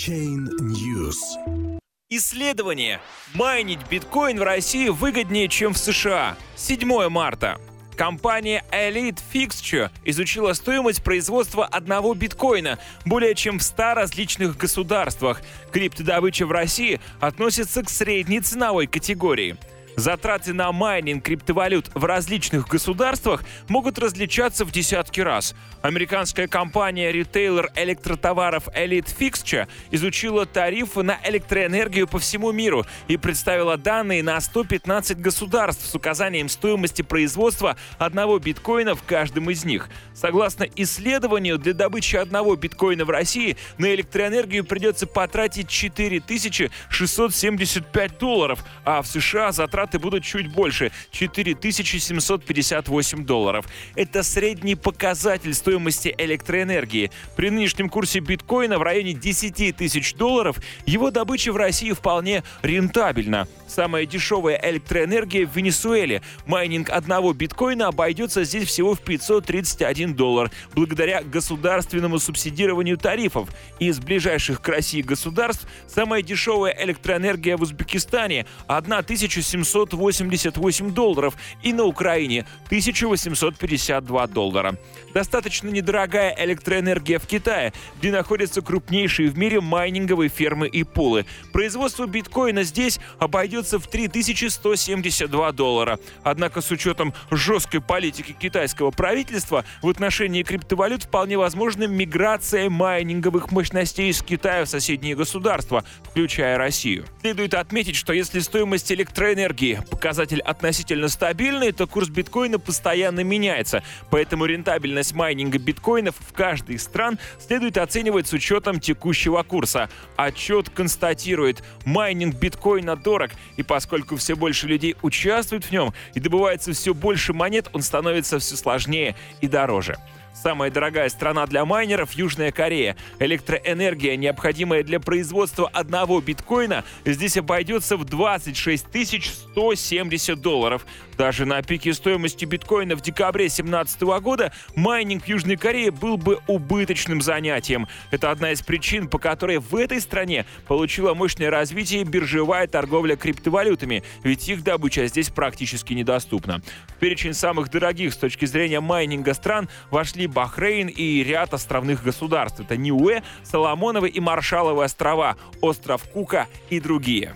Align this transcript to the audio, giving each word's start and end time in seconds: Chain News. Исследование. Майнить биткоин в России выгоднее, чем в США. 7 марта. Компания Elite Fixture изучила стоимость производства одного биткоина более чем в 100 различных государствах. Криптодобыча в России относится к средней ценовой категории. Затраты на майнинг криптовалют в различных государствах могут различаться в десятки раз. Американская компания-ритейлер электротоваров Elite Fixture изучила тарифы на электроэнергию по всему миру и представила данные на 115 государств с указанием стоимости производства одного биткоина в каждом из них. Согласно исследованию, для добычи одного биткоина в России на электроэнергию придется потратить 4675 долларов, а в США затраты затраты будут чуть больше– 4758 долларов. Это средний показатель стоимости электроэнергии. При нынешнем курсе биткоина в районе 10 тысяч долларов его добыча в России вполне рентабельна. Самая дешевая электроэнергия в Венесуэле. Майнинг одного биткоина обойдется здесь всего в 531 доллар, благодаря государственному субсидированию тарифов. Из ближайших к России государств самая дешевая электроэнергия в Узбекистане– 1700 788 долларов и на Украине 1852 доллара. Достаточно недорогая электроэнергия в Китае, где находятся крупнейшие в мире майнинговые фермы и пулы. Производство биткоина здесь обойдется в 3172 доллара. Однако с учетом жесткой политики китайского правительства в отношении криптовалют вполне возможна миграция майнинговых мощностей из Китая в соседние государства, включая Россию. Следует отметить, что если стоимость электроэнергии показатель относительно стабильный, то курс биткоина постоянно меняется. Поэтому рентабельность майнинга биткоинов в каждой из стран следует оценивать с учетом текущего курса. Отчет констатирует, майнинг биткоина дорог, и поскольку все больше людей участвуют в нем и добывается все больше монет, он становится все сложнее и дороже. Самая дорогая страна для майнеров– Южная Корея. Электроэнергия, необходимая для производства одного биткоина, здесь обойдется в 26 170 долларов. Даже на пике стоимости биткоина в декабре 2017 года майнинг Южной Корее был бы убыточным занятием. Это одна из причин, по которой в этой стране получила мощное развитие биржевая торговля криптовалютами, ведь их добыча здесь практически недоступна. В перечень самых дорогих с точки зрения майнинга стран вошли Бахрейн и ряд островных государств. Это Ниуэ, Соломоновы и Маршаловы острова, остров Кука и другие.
Chain 0.00 0.48
News. 0.60 1.18
Исследование. 2.08 3.00
Майнить 3.34 3.86
биткоин 3.90 4.38
в 4.38 4.42
России 4.42 4.88
выгоднее, 4.88 5.46
чем 5.46 5.74
в 5.74 5.78
США. 5.78 6.38
7 6.56 7.10
марта. 7.10 7.60
Компания 7.96 8.64
Elite 8.72 9.18
Fixture 9.30 9.90
изучила 10.06 10.54
стоимость 10.54 11.04
производства 11.04 11.66
одного 11.66 12.14
биткоина 12.14 12.78
более 13.04 13.34
чем 13.34 13.58
в 13.58 13.62
100 13.62 13.92
различных 13.92 14.56
государствах. 14.56 15.42
Криптодобыча 15.70 16.46
в 16.46 16.52
России 16.52 16.98
относится 17.20 17.82
к 17.82 17.90
средней 17.90 18.40
ценовой 18.40 18.86
категории. 18.86 19.58
Затраты 19.96 20.54
на 20.54 20.70
майнинг 20.72 21.24
криптовалют 21.24 21.90
в 21.94 22.04
различных 22.04 22.68
государствах 22.68 23.42
могут 23.68 23.98
различаться 23.98 24.64
в 24.64 24.70
десятки 24.70 25.20
раз. 25.20 25.54
Американская 25.82 26.46
компания-ритейлер 26.46 27.70
электротоваров 27.74 28.68
Elite 28.68 29.12
Fixture 29.18 29.66
изучила 29.90 30.46
тарифы 30.46 31.02
на 31.02 31.18
электроэнергию 31.24 32.06
по 32.06 32.18
всему 32.18 32.52
миру 32.52 32.86
и 33.08 33.16
представила 33.16 33.76
данные 33.76 34.22
на 34.22 34.40
115 34.40 35.20
государств 35.20 35.84
с 35.86 35.94
указанием 35.94 36.48
стоимости 36.48 37.02
производства 37.02 37.76
одного 37.98 38.38
биткоина 38.38 38.94
в 38.94 39.02
каждом 39.02 39.50
из 39.50 39.64
них. 39.64 39.88
Согласно 40.14 40.66
исследованию, 40.76 41.58
для 41.58 41.74
добычи 41.74 42.16
одного 42.16 42.56
биткоина 42.56 43.04
в 43.04 43.10
России 43.10 43.56
на 43.78 43.94
электроэнергию 43.94 44.64
придется 44.64 45.06
потратить 45.06 45.68
4675 45.68 48.18
долларов, 48.18 48.64
а 48.84 49.02
в 49.02 49.06
США 49.06 49.52
затраты 49.52 49.79
затраты 49.80 49.98
будут 49.98 50.24
чуть 50.24 50.48
больше– 50.48 50.92
4758 51.12 53.24
долларов. 53.24 53.64
Это 53.94 54.22
средний 54.22 54.74
показатель 54.74 55.54
стоимости 55.54 56.14
электроэнергии. 56.18 57.10
При 57.36 57.48
нынешнем 57.50 57.88
курсе 57.88 58.18
биткоина 58.20 58.78
в 58.78 58.82
районе 58.82 59.14
10 59.14 59.76
тысяч 59.76 60.14
долларов 60.14 60.58
его 60.84 61.10
добыча 61.10 61.52
в 61.52 61.56
России 61.56 61.92
вполне 61.92 62.42
рентабельна. 62.62 63.48
Самая 63.70 64.04
дешевая 64.04 64.60
электроэнергия 64.62 65.46
в 65.46 65.54
Венесуэле. 65.54 66.22
Майнинг 66.46 66.90
одного 66.90 67.32
биткоина 67.32 67.86
обойдется 67.86 68.42
здесь 68.42 68.66
всего 68.66 68.94
в 68.94 69.00
531 69.00 70.14
доллар, 70.14 70.50
благодаря 70.74 71.22
государственному 71.22 72.18
субсидированию 72.18 72.98
тарифов. 72.98 73.48
Из 73.78 74.00
ближайших 74.00 74.60
к 74.60 74.68
России 74.68 75.02
государств 75.02 75.68
самая 75.86 76.22
дешевая 76.22 76.76
электроэнергия 76.80 77.56
в 77.56 77.62
Узбекистане– 77.62 78.44
1700 78.66 79.90
788 79.90 80.92
долларов 80.92 81.36
и 81.62 81.72
на 81.72 81.84
Украине 81.84 82.46
1852 82.66 84.26
доллара. 84.26 84.76
Достаточно 85.14 85.68
недорогая 85.68 86.34
электроэнергия 86.38 87.18
в 87.18 87.26
Китае, 87.26 87.72
где 87.98 88.10
находятся 88.10 88.62
крупнейшие 88.62 89.30
в 89.30 89.38
мире 89.38 89.60
майнинговые 89.60 90.28
фермы 90.28 90.66
и 90.66 90.82
пулы. 90.82 91.26
Производство 91.52 92.06
биткоина 92.06 92.64
здесь 92.64 92.98
обойдется 93.18 93.59
в 93.78 93.86
3172 93.86 95.52
доллара. 95.52 95.98
Однако 96.22 96.60
с 96.60 96.70
учетом 96.70 97.14
жесткой 97.30 97.80
политики 97.80 98.32
китайского 98.32 98.90
правительства 98.90 99.64
в 99.82 99.88
отношении 99.88 100.42
криптовалют 100.42 101.04
вполне 101.04 101.36
возможна 101.38 101.84
миграция 101.84 102.70
майнинговых 102.70 103.50
мощностей 103.52 104.10
из 104.10 104.22
Китая 104.22 104.64
в 104.64 104.68
соседние 104.68 105.14
государства, 105.14 105.84
включая 106.04 106.58
Россию. 106.58 107.04
Следует 107.20 107.54
отметить, 107.54 107.96
что 107.96 108.12
если 108.12 108.40
стоимость 108.40 108.90
электроэнергии 108.92 109.82
показатель 109.90 110.40
относительно 110.40 111.08
стабильный, 111.08 111.72
то 111.72 111.86
курс 111.86 112.08
биткоина 112.08 112.58
постоянно 112.58 113.20
меняется. 113.20 113.82
Поэтому 114.10 114.46
рентабельность 114.46 115.14
майнинга 115.14 115.58
биткоинов 115.58 116.14
в 116.18 116.32
каждой 116.32 116.76
из 116.76 116.84
стран 116.84 117.18
следует 117.38 117.78
оценивать 117.78 118.26
с 118.26 118.32
учетом 118.32 118.80
текущего 118.80 119.42
курса. 119.42 119.88
Отчет 120.16 120.70
констатирует, 120.70 121.62
майнинг 121.84 122.36
биткоина 122.36 122.96
дорог, 122.96 123.30
и 123.56 123.62
поскольку 123.62 124.16
все 124.16 124.36
больше 124.36 124.66
людей 124.66 124.96
участвуют 125.02 125.64
в 125.64 125.72
нем 125.72 125.92
и 126.14 126.20
добывается 126.20 126.72
все 126.72 126.94
больше 126.94 127.32
монет, 127.32 127.68
он 127.72 127.82
становится 127.82 128.38
все 128.38 128.56
сложнее 128.56 129.16
и 129.40 129.48
дороже. 129.48 129.96
Самая 130.32 130.70
дорогая 130.70 131.08
страна 131.08 131.46
для 131.46 131.64
майнеров– 131.64 132.12
Южная 132.14 132.52
Корея. 132.52 132.96
Электроэнергия, 133.18 134.16
необходимая 134.16 134.82
для 134.82 135.00
производства 135.00 135.68
одного 135.68 136.20
биткоина, 136.20 136.84
здесь 137.04 137.36
обойдется 137.36 137.96
в 137.96 138.04
26 138.04 138.86
170 139.52 140.40
долларов. 140.40 140.86
Даже 141.18 141.44
на 141.44 141.60
пике 141.62 141.92
стоимости 141.92 142.44
биткоина 142.46 142.96
в 142.96 143.02
декабре 143.02 143.44
2017 143.44 144.02
года 144.22 144.52
майнинг 144.74 145.26
Южной 145.26 145.56
Корее 145.56 145.90
был 145.90 146.16
бы 146.16 146.38
убыточным 146.46 147.20
занятием. 147.20 147.88
Это 148.10 148.30
одна 148.30 148.52
из 148.52 148.62
причин, 148.62 149.08
по 149.08 149.18
которой 149.18 149.58
в 149.58 149.74
этой 149.74 150.00
стране 150.00 150.46
получила 150.66 151.12
мощное 151.12 151.50
развитие 151.50 152.04
биржевая 152.04 152.66
торговля 152.66 153.16
криптовалютами, 153.16 154.02
ведь 154.24 154.48
их 154.48 154.62
добыча 154.62 155.06
здесь 155.08 155.28
практически 155.28 155.92
недоступна. 155.92 156.62
В 156.88 156.94
перечень 156.94 157.34
самых 157.34 157.70
дорогих 157.70 158.14
с 158.14 158.16
точки 158.16 158.46
зрения 158.46 158.80
майнинга 158.80 159.34
стран 159.34 159.68
вошли 160.20 160.26
Бахрейн 160.26 160.88
и 160.88 161.22
ряд 161.22 161.54
островных 161.54 162.02
государств. 162.02 162.60
Это 162.60 162.76
Ниуэ, 162.76 163.22
Соломоновы 163.42 164.08
и 164.08 164.20
Маршаловы 164.20 164.84
острова, 164.84 165.36
остров 165.60 166.02
Кука 166.12 166.46
и 166.68 166.80
другие. 166.80 167.34